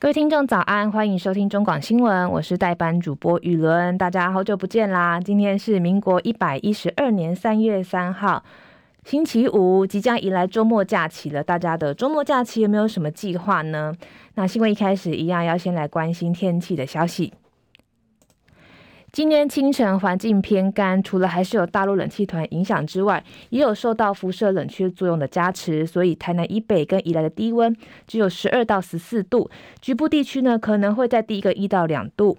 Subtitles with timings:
[0.00, 5.18] 各位听众早安，欢迎收听中广新闻，我是代班主播雨伦，大家好久不见啦！
[5.20, 8.44] 今天是民国一百一十二年三月三号，
[9.02, 11.42] 星期五，即将迎来周末假期了。
[11.42, 13.92] 大家的周末假期有没有什么计划呢？
[14.36, 17.32] 那新闻一开始一样要先来关心天气的消息。
[19.10, 27.74] 今天清晨环境偏干，除了还是有大陆冷气团影响之外，也有受到辐射冷却作用的加持，所以台南以北跟以来的低温
[28.06, 29.50] 只有十二到十四度，
[29.80, 32.36] 局部地区呢可能会在低个一到两度。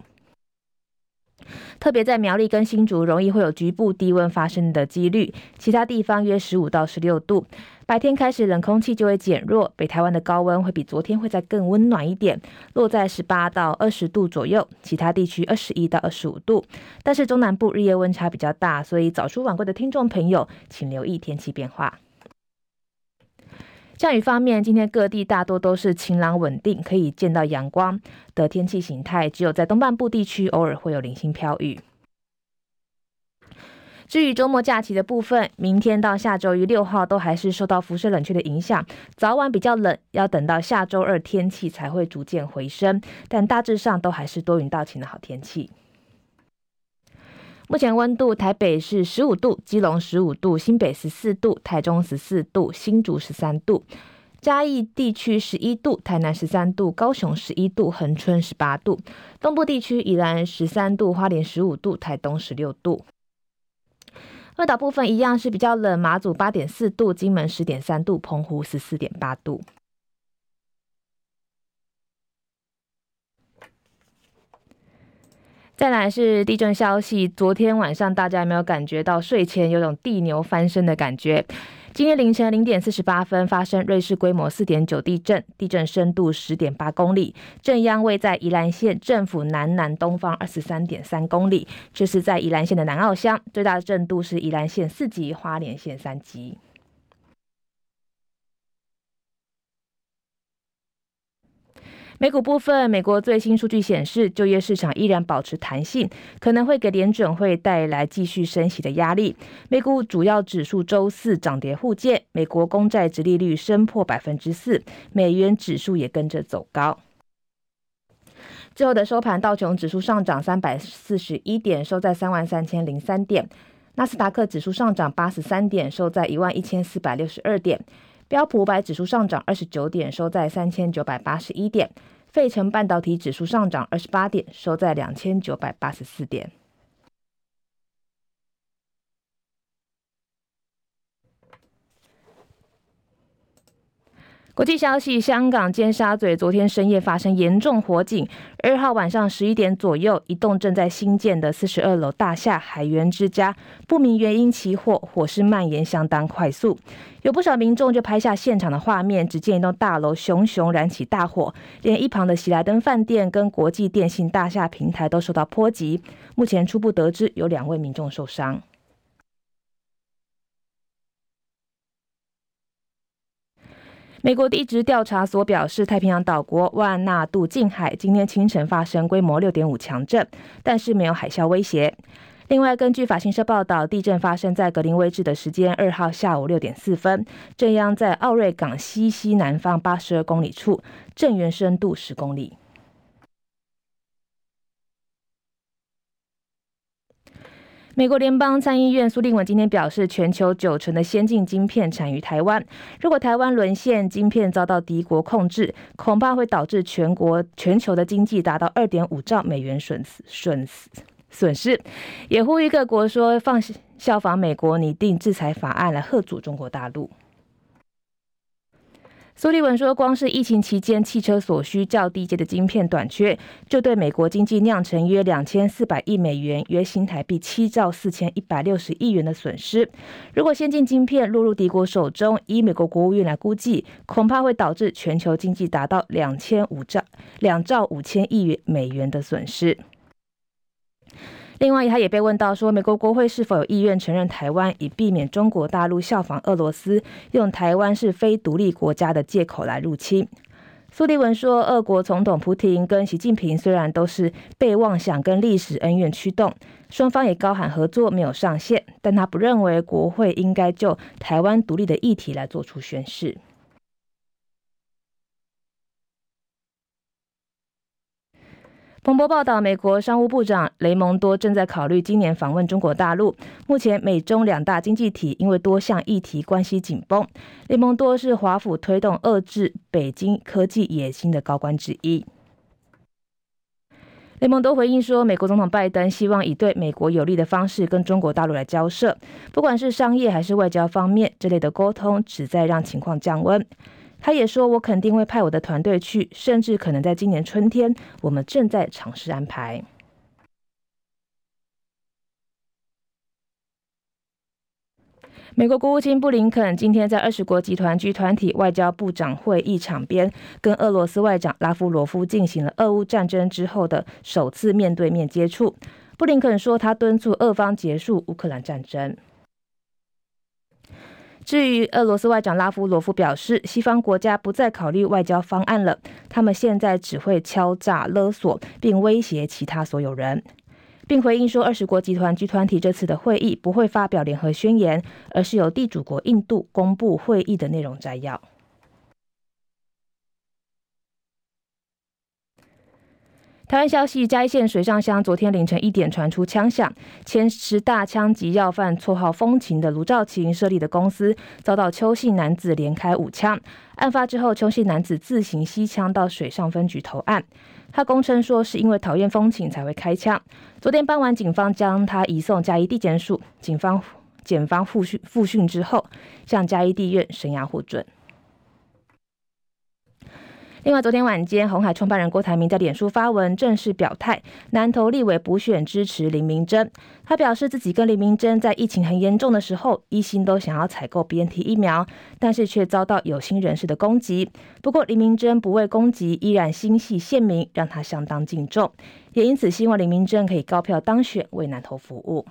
[1.80, 7.46] 特别在苗栗跟新竹，容易会有局部低温发生的几率，其他地方约十五到十六度。
[7.86, 12.40] 白天开始冷空气就会减弱，北台湾的高温会比昨天会再更温暖一点，
[12.74, 16.64] 落在十八到二十度左右，其他地区二十一到二十五度。
[17.02, 21.98] 但是中南部日夜温差比较大，所以早出晚归的听众朋友，请留意天气变化。
[24.00, 28.00] 降雨方面，今天各地大多都是晴朗稳定，可以见到阳光
[28.34, 31.78] 的天气形态，只有在东半部地区偶尔会有零星飘雨。
[34.08, 38.86] 至于周末假期的部分，明天到下周一六号都还是受到辐射冷却的影响，
[39.18, 45.70] 早晚比较冷，要等到下周二天气才会逐渐回升，但大致上都还是多云到晴的好天气。
[47.72, 53.86] 目前温度，台北是十五度，基隆十五度，新北十四度，台中十四度，新竹十三度，
[54.42, 58.98] 嘉义地区十一度，台南十三度，高雄十一度，恒春十八度，
[59.40, 63.06] 东部地区宜兰十三度，花莲十五度，台东十六度。
[64.56, 69.62] 外岛部分一样是比较冷，马祖八点四度，金门十点三度，澎湖十四点八度。
[75.80, 81.46] 再来是地震消息，昨天晚上大家有没有感觉到睡前有种地牛翻身的感觉？
[81.94, 96.58] 今天凌晨零点四十八分发生瑞士规模四点九地震，地震深度十点八公里，震央位在宜兰县政府南南东方二十三点三公里，就是在宜兰县的南澳乡，最大的震度是宜兰县四级，花莲县三级。
[102.22, 106.10] 美股部分，美国最新数据显示，就业市场依然保持弹性，
[106.42, 109.34] 可能会给联准会带来继续升息的压力。
[109.70, 117.00] 美股主要指数周四涨跌互见，美国公债殖利率升破百分之四，美元指数也跟着走高。
[118.76, 123.46] 最后的收盘，道琼指数上涨三百四十一点，收在三万三千零三点；
[123.96, 127.80] 纳斯达克指数上涨八十三点，收在一万一千四百六十二点。
[128.30, 131.90] 标普五百指数上涨二十九点，收在三千九百八十一点。
[132.28, 136.52] 费城半导体指数上涨二十八点，收在两千九百八十四点。
[144.60, 148.28] 国际消息：香港尖沙咀昨天深夜发生严重火警。
[148.62, 153.56] 二号晚上十一点左右，一栋正在新建的四十二楼大厦海源之家，
[153.88, 156.78] 不明原因起火，火势蔓延相当快速。
[157.22, 161.54] 有不少民众就拍下现场的画面，只见一栋大楼熊熊燃起大火，
[161.84, 166.02] 连一旁的喜来登饭店跟国际电信大厦平台都受到波及。
[166.36, 168.62] 目前初步得知有两位民众受伤。
[174.22, 180.28] 美国地质调查所表示，太平洋岛国万纳度近海今天清晨发生规模六点五强震，
[180.62, 181.96] 但是没有海啸威胁。
[182.50, 187.26] 另外，根据法新社报道，地震发生在格林威治的时间二号下午六点四分，
[187.56, 190.82] 震央在奥瑞港西西南方八十二公里处，
[191.16, 192.58] 震源深度十公里。
[198.00, 202.66] 美国联邦参议院苏立文今天表示，全球九成的先进晶片产于台湾。
[203.02, 210.90] 如果台湾沦陷，晶片遭到敌国控制，恐怕会导致全国全球的经济达到二点五兆美元损失损失
[211.30, 211.78] 损失。
[212.30, 213.62] 也呼吁各国说，放
[213.98, 217.10] 效仿美国拟定制裁法案来吓阻中国大陆。
[219.42, 223.40] 苏利文说，光是疫情期间汽车所需较低阶的晶片短缺，
[223.70, 229.90] 就对美国经济酿成约两千四百亿美元，约新台币七兆四千一百六十亿元的损失。
[230.34, 237.02] 如果先进晶片落入敌国手中，以美国国务院来估计，恐怕会导致全球经济达到两千五兆
[237.40, 239.78] 两兆五千亿元美元的损失。
[241.60, 250.26] 另外，他也被问到说，美国国会是否有意愿承认台湾，以避免中国大陆效仿俄罗斯，用台湾是非独立国家的借口来入侵。
[250.92, 256.52] 苏利文说，俄国总统普丁跟习近平虽然都是被妄想跟历史恩怨驱动，
[256.90, 263.38] 双方也高喊合作没有上限，但他不认为国会应该就台湾独立的议题来做出宣示。
[269.02, 273.34] 彭博报道，美国商务部长雷蒙多正在考虑今年访问中国大陆。
[273.66, 277.26] 目前，美中两大经济体因为多项议题关系紧绷。
[277.68, 282.26] 雷蒙多是华府推动遏制北京科技野心的高官之一。
[284.40, 289.18] 雷蒙多回应说，美国总统拜登希望以对美国有利的方式跟中国大陆来交涉，
[289.54, 293.66] 不管是商业还是外交方面，这类的沟通旨在让情况降温。
[294.22, 299.84] 他也说：“我肯定会派我的团队去，甚至可能在今年春天，我们正在尝试安排。”
[305.56, 310.32] 美国国务卿布林肯今天在二十国集团 G 团体外交部长会议场边，
[310.62, 315.76] 跟俄罗斯外长拉夫罗夫进行了俄乌战争之后的首次面对面接触。
[316.18, 319.18] 布林肯说：“他敦促俄方结束乌克兰战争。”
[321.50, 325.98] 至于俄罗斯外长拉夫罗夫表示，西方国家不再考虑外交方案了，
[326.30, 330.44] 他们现在只会敲诈勒索，并威胁其他所有人，
[331.08, 335.02] 并回应说，二十国集团 G 团体这次的会议不会发表联合宣言，
[335.32, 338.40] 而是由地主国印度公布会议的内容摘要。
[343.70, 346.92] 台湾消息：嘉义县水上乡昨天凌晨一点传出枪响，
[347.24, 353.62] 前十大枪击要犯、绰号“风琴”的卢兆琴设立的公司遭到邱姓男子连开五枪。
[353.98, 357.44] 案发之后，邱姓男子自行吸枪到水上分局投案。
[357.92, 360.42] 他供称说是因为讨厌风琴才会开枪。
[360.82, 364.02] 昨天傍晚，警方将他移送嘉义地检署，警方
[364.44, 366.04] 检方复讯复讯之后，
[366.48, 368.04] 向嘉义地院声押获准。
[370.84, 376.90] 另外，昨天晚间，红海创办人郭台铭在脸书发文正式表态，南投立委补选支持林明珍。
[377.26, 382.08] 他表示自己跟林明珍在疫情很严重的时候，一心都想要采购 BNT 疫苗，
[382.40, 384.50] 但是却遭到有心人士的攻击。
[384.82, 388.90] 不过林明珍不畏攻击，依然心系县民，让他相当敬重。
[389.34, 392.46] 也因此希望林明珍可以高票当选，为南投服务。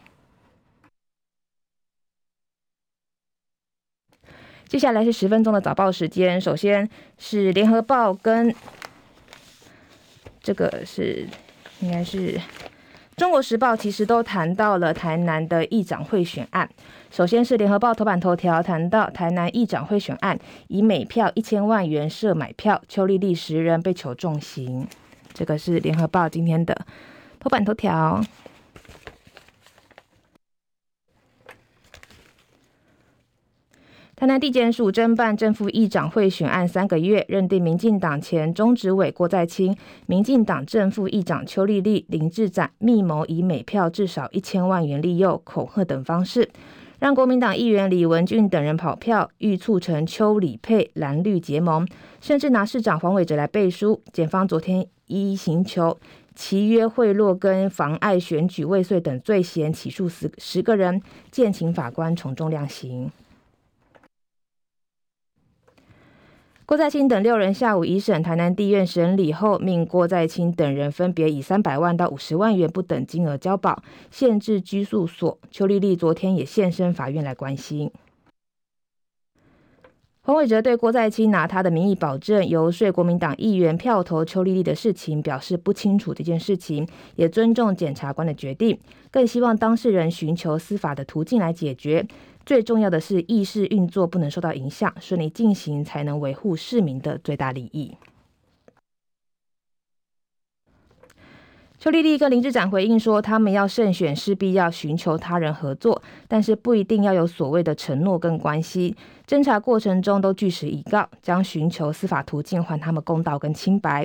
[4.69, 6.39] 接下来是十分钟的早报时间。
[6.39, 6.87] 首先
[7.17, 8.55] 是联合报跟
[10.43, 11.27] 这个是
[11.81, 12.39] 应该是
[13.17, 16.69] 中国时报，其实都谈到了台南的议长贿选案。
[17.11, 20.39] 首先是联合报头版头条谈到台南议长贿选案，
[20.69, 24.87] 以每票一千万元设买票，邱丽丽十人被求重刑。
[25.33, 26.77] 这个是联合报今天的
[27.41, 28.23] 头版头条。
[34.19, 39.77] 台南地检署侦办正副议长贿选案三个月，认定民进党前中执委郭在清、
[40.07, 46.51] 民进党正副议长邱丽丽、林志展密谋以每票至少一千万元利诱、恐吓等方式，
[46.99, 51.87] 让国民党议员李文俊等人跑票，欲促成邱李配蓝绿结盟，
[52.21, 54.03] 甚至拿市长黄伟哲来背书。
[54.13, 55.97] 检方昨天依刑求
[56.35, 61.01] 其约贿赂跟妨碍选举未遂等罪嫌起诉十十个人，
[61.31, 63.09] 建请法官从重量刑。
[66.69, 75.39] 郭在清等六人下午一审台南地院审理后，命郭在清等人分别以三百万到五十万元不等金额交保，限制拘束所。
[75.51, 77.91] 邱丽丽昨天也现身法院来关心。
[80.29, 88.79] 黄伟哲对郭在清拿他的名义保证游说国民党议员票投邱丽丽的事情表示不清楚这件事情，也尊重检察官的决定，
[89.11, 92.07] 更希望当事人寻求司法的途径来解决。
[92.45, 97.97] 最重要的是，议事运作不能受到影响，顺利进行才能维护市民的最大利益。
[101.79, 108.97] 邱丽丽跟林志展回应说，他们要胜选，势必要寻求他人合作，但是不一定要有所谓的承诺跟关系。
[109.29, 114.05] 侦查过程中都据实以告，将寻求司法途径还他们公道跟清白。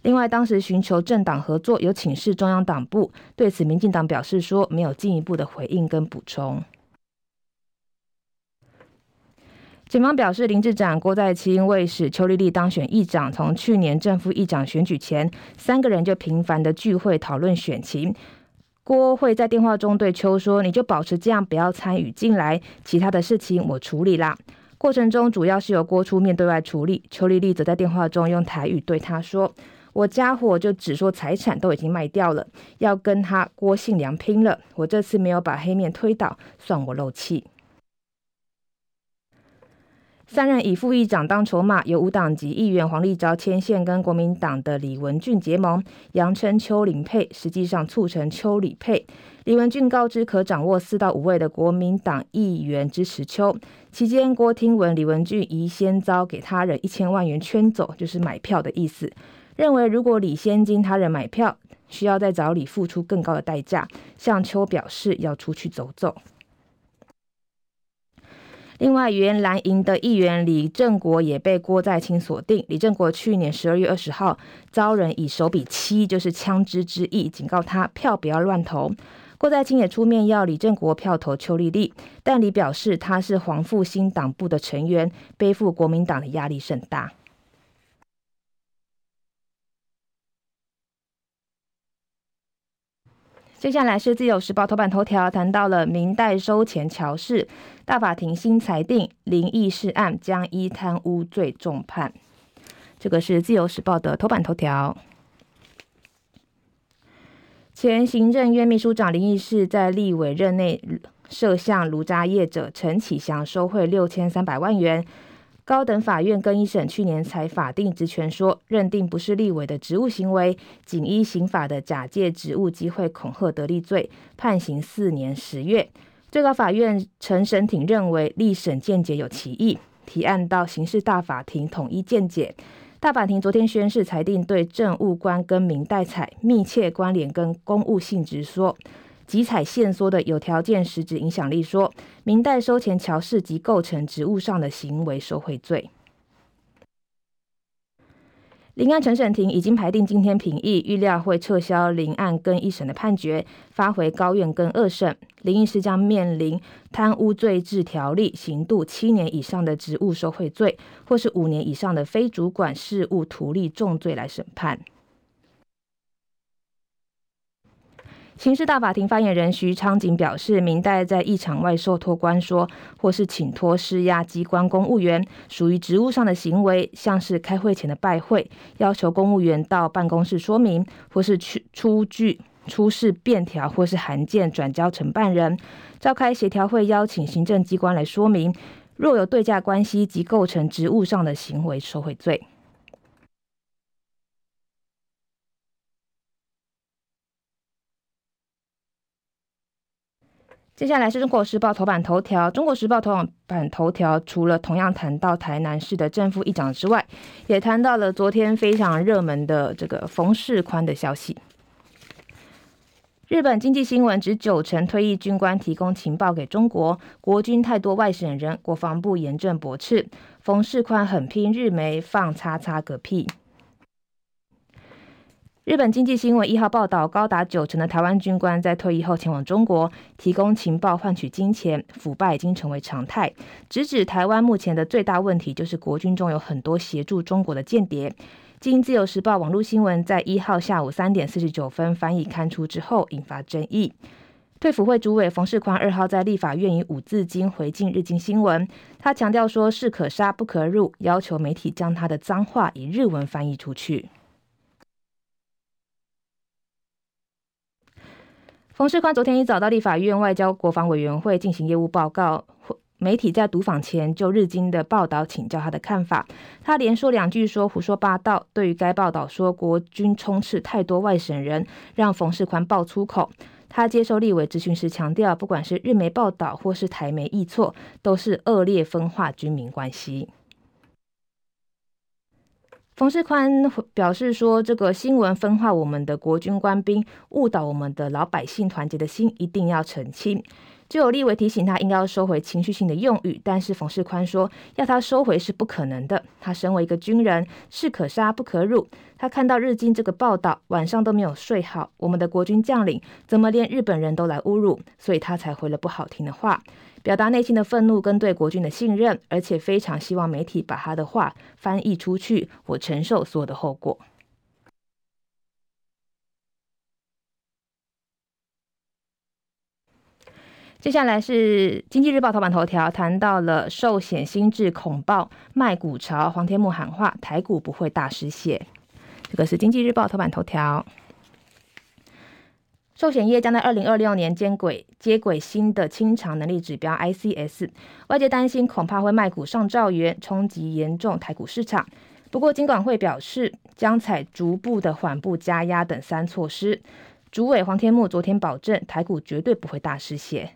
[0.00, 6.62] 另外，当时寻求政党合作，有请示中央党部，对此民进党表示说没有进一步的回应跟补充。
[9.90, 15.28] 警方表示，林志展、郭在清为使邱丽丽当选议长，从去年正副议长选举前，
[15.58, 18.14] 三个人就频繁的聚会讨论选情。
[18.84, 24.36] 郭会在电话中对邱说：“你就保持这样，不要参与进来，其他的事情我处理啦。”
[24.78, 29.52] 过程中主要是由郭出面对外处理，邱丽丽则在电话中用台语对他说
[29.92, 32.46] ：“我家伙就只说财产都已经卖掉了，
[32.78, 34.56] 要跟他郭姓良拼了。
[34.76, 37.42] 我这次没有把黑面推倒，算我漏气。”
[40.32, 45.82] 三人以副议长当筹码，由无党籍议员黄立昭牵线，跟国民党的李文俊结盟，
[46.12, 49.04] 扬称邱林配，实际上促成邱李配。
[49.42, 53.58] 李文俊告知可掌握四到五位的国民党议员支持邱。
[53.90, 59.10] 期间，郭听闻李文俊疑先遭给他人一千万元圈走，就是买票的意思。
[59.56, 61.56] 认为如果李先经他人买票，
[61.88, 63.88] 需要再找李付出更高的代价。
[64.16, 66.14] 向秋表示要出去走走。
[68.80, 72.64] 另外，原蓝营的议员李正国也被郭在清锁定。
[72.68, 74.38] 李正国去年十二月二十号
[74.72, 78.90] 遭人以手笔七，就是枪支之意，警告他票不要乱投。
[79.36, 87.12] 郭在清也出面要李正国票投邱丽丽，但李表示他是黄复兴党部的成员，背负国民党的压力甚大。
[93.60, 97.46] 接下来是自由时报头版头条，谈到了明代收钱乔事，
[97.84, 102.10] 大法庭新裁定林义士案将依贪污罪重判。
[102.98, 104.96] 这个是自由时报的头版头条。
[107.74, 110.82] 前行政院秘书长林义士在立委任内
[111.28, 115.04] 涉向卢渣业者陈启祥收贿六千三百万元。
[115.70, 125.88] 高等法院更一审去年裁法定职权说，认定不是立委的职务行为，仅依刑法的假借职务机会恐吓得利罪，判刑四年十月。
[126.28, 132.52] 最高法院陈审庭认为立审见解有歧义，提案到刑事大法庭统一见解。
[132.98, 138.76] 大法庭昨天宣示裁定，对政务官跟民代采密切关联跟公务性质说。
[139.30, 141.92] 集采限缩的有条件实质影响力说，
[142.24, 145.88] 明代收钱乔氏即构成职务上的行为受贿罪。
[148.74, 155.16] 林安陈审庭已经排定今天评议，预料会撤销林案跟一审的判决，发回高院跟二审。
[155.42, 156.60] 林义士将面临
[156.90, 164.80] 贪污罪治条例刑度七年以上的职务受贿罪，或是五年以上的非主管事务图利重罪来审判。
[168.40, 172.66] 刑事大法庭发言人徐昌景表示，明代在一场外受托官说，
[172.96, 180.82] 或是请托施压机关公务员，属于职务上的行为，像是开会前的拜会，要求公务员到办公室说明，
[181.12, 185.54] 或是去出具出示便条或是函件转交承办人，
[185.98, 188.50] 召开协调会邀请行政机关来说明，
[188.96, 192.40] 若有对价关系即构成职务上的行为受贿罪。
[200.80, 202.50] 接下来是中国时报头版头条。
[202.50, 207.04] 中国时报头版头条除了同样谈到台南市的正副议长之外，
[207.48, 211.36] 也谈到了昨天非常热门的这个冯世宽的消息。
[213.28, 220.08] 日本经济新闻指九成退役军官提供情报给中国，国军太多外省人，国防部严正驳斥。
[220.40, 223.26] 冯世宽狠批日媒放叉叉个屁。
[225.70, 233.32] 日本经济新闻一号报道，高达九成的台湾军官在退役后前往中国提供情报换取金钱，腐败已经成为常态。
[233.68, 238.12] 直指台湾目前的最大问题就是国军中有很多协助中国的间谍。
[238.58, 243.92] 经自由时报网络新闻在一号下午三点四十九分翻译刊出之后，引发争议。
[244.58, 248.66] 退辅会主委冯世宽二号在立法院以五字经回敬日经新闻，
[248.98, 254.08] 他强调说“士可杀不可辱”，要求媒体将他的脏话以日文翻译出去。
[258.80, 262.42] 冯世宽昨天一早到立法院外交国防委员会进行业务报告，
[262.96, 266.26] 媒体在读访前就日经的报道请教他的看法，
[266.64, 268.46] 他连说两句说胡说八道。
[268.54, 273.30] 对于该报道说国军充斥太多外省人，让冯世宽爆粗口。
[273.68, 280.30] 他接受立委咨询时强调，不管是日媒报道或是台媒译错，都是恶劣分化军民关系。
[283.00, 283.50] 冯世宽
[283.94, 290.44] 表示说：“这个新闻分化我们的国军官兵，误导我们的老百姓团结的心，一定要澄清。”
[290.86, 296.22] 就有立委提醒他应该要收回情绪性的用语，但是冯世宽说要他收回是不可能的。
[296.42, 298.86] 他身为一个军人，士可杀不可辱。
[299.16, 301.90] 他看到日经这个报道，晚上都没有睡好。
[301.96, 304.78] 我们的国军将领怎么连日本人都来侮辱？
[304.98, 306.60] 所以他才回了不好听的话。
[307.02, 313.98] 表达内心的愤怒跟对国军的信任，而且非常希望媒体把他的话翻译出去，我承受所有的后果。
[320.78, 328.66] 接下来是经济日报头版头条，谈到了寿险新制恐爆卖股潮，黄天牧喊话台股不会大失血。
[329.24, 330.84] 这个是经济日报头版头条。
[333.00, 337.70] 寿险业将在二零二六年接轨接轨新的清偿能力指标 ICS，
[338.08, 341.88] 外界担心恐怕会卖股上兆元，冲击严重台股市场。
[342.30, 346.82] 不过金管会表示，将采逐步的缓步加压等三措施。
[347.30, 350.50] 主委黄天牧昨天保证，台股绝对不会大失血。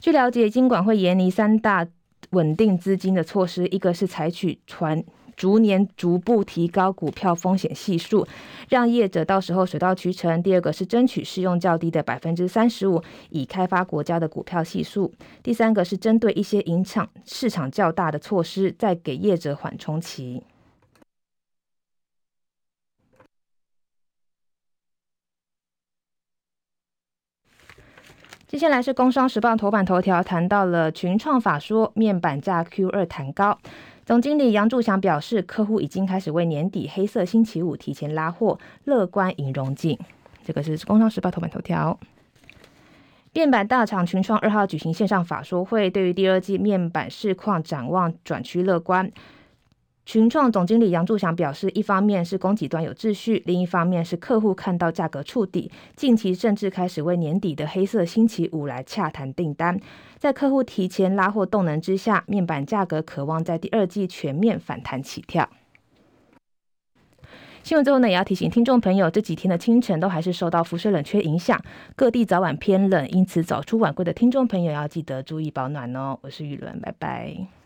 [0.00, 1.86] 据了解，金管会研拟三大
[2.30, 5.04] 稳定资金的措施，一个是采取传
[5.36, 8.26] 逐年逐步提高股票风险系数，
[8.68, 10.42] 让业者到时候水到渠成。
[10.42, 15.12] 第二个是争取适用较低的百分之三十五，以开发国家的股票系数。
[15.42, 20.42] 第三个是针对一些影响市场较大的措施，再给业者缓冲期。
[28.46, 33.58] 接下来是《工商时报》头版头条，谈到了群创法说面板价 Q 二弹高。
[34.12, 39.98] 总经理杨柱祥表示，客户已经开始为年底黑色星期五提前拉货，乐观迎融进。
[40.44, 41.98] 这个是《工商时报》头版头条。
[43.32, 49.10] 面板大厂群创二号举行线上法说会，对于第二季面板市况展望转趋乐观。
[50.12, 59.80] 群创总经理杨柱祥表示，一方面是供给端有秩序，另一方面是客户看到价格触底，近期甚至开始为年底的黑色星期五来洽谈订单。
[60.18, 65.48] 在客户提前拉货动能之下，面板价格可望在第二季全面反弹起跳。
[67.62, 71.58] 新闻最后呢，也要提醒听众朋友，这几天的清晨都还是受到辐射冷却影响，
[71.96, 76.18] 各地早晚偏冷，因此早出晚归的听众朋友要记得注意保暖哦。
[76.20, 77.61] 我是雨伦，拜拜。